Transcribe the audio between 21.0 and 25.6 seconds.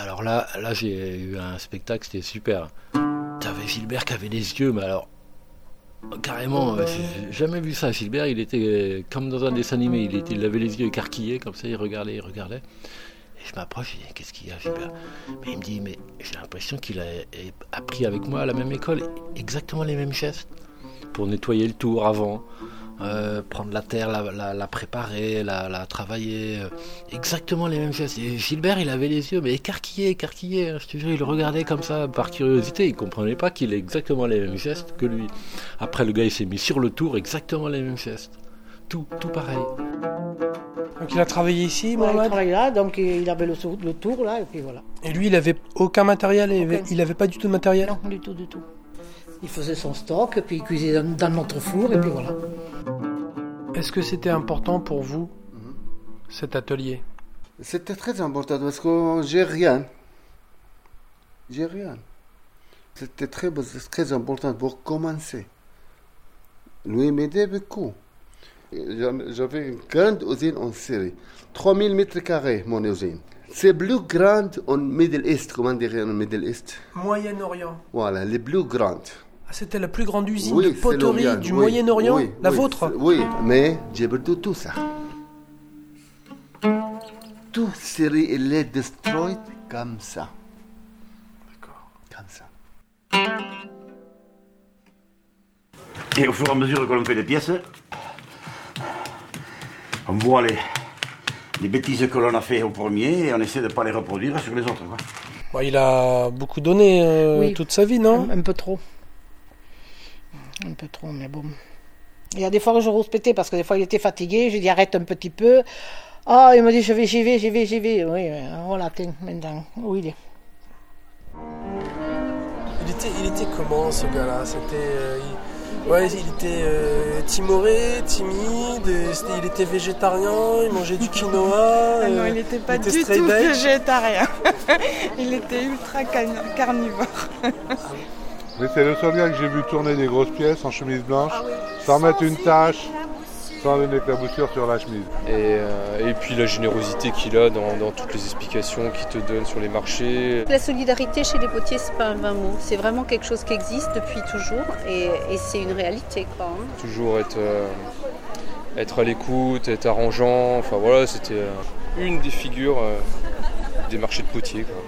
pour nettoyer le tour avant. Euh, prendre la terre, la, préparer,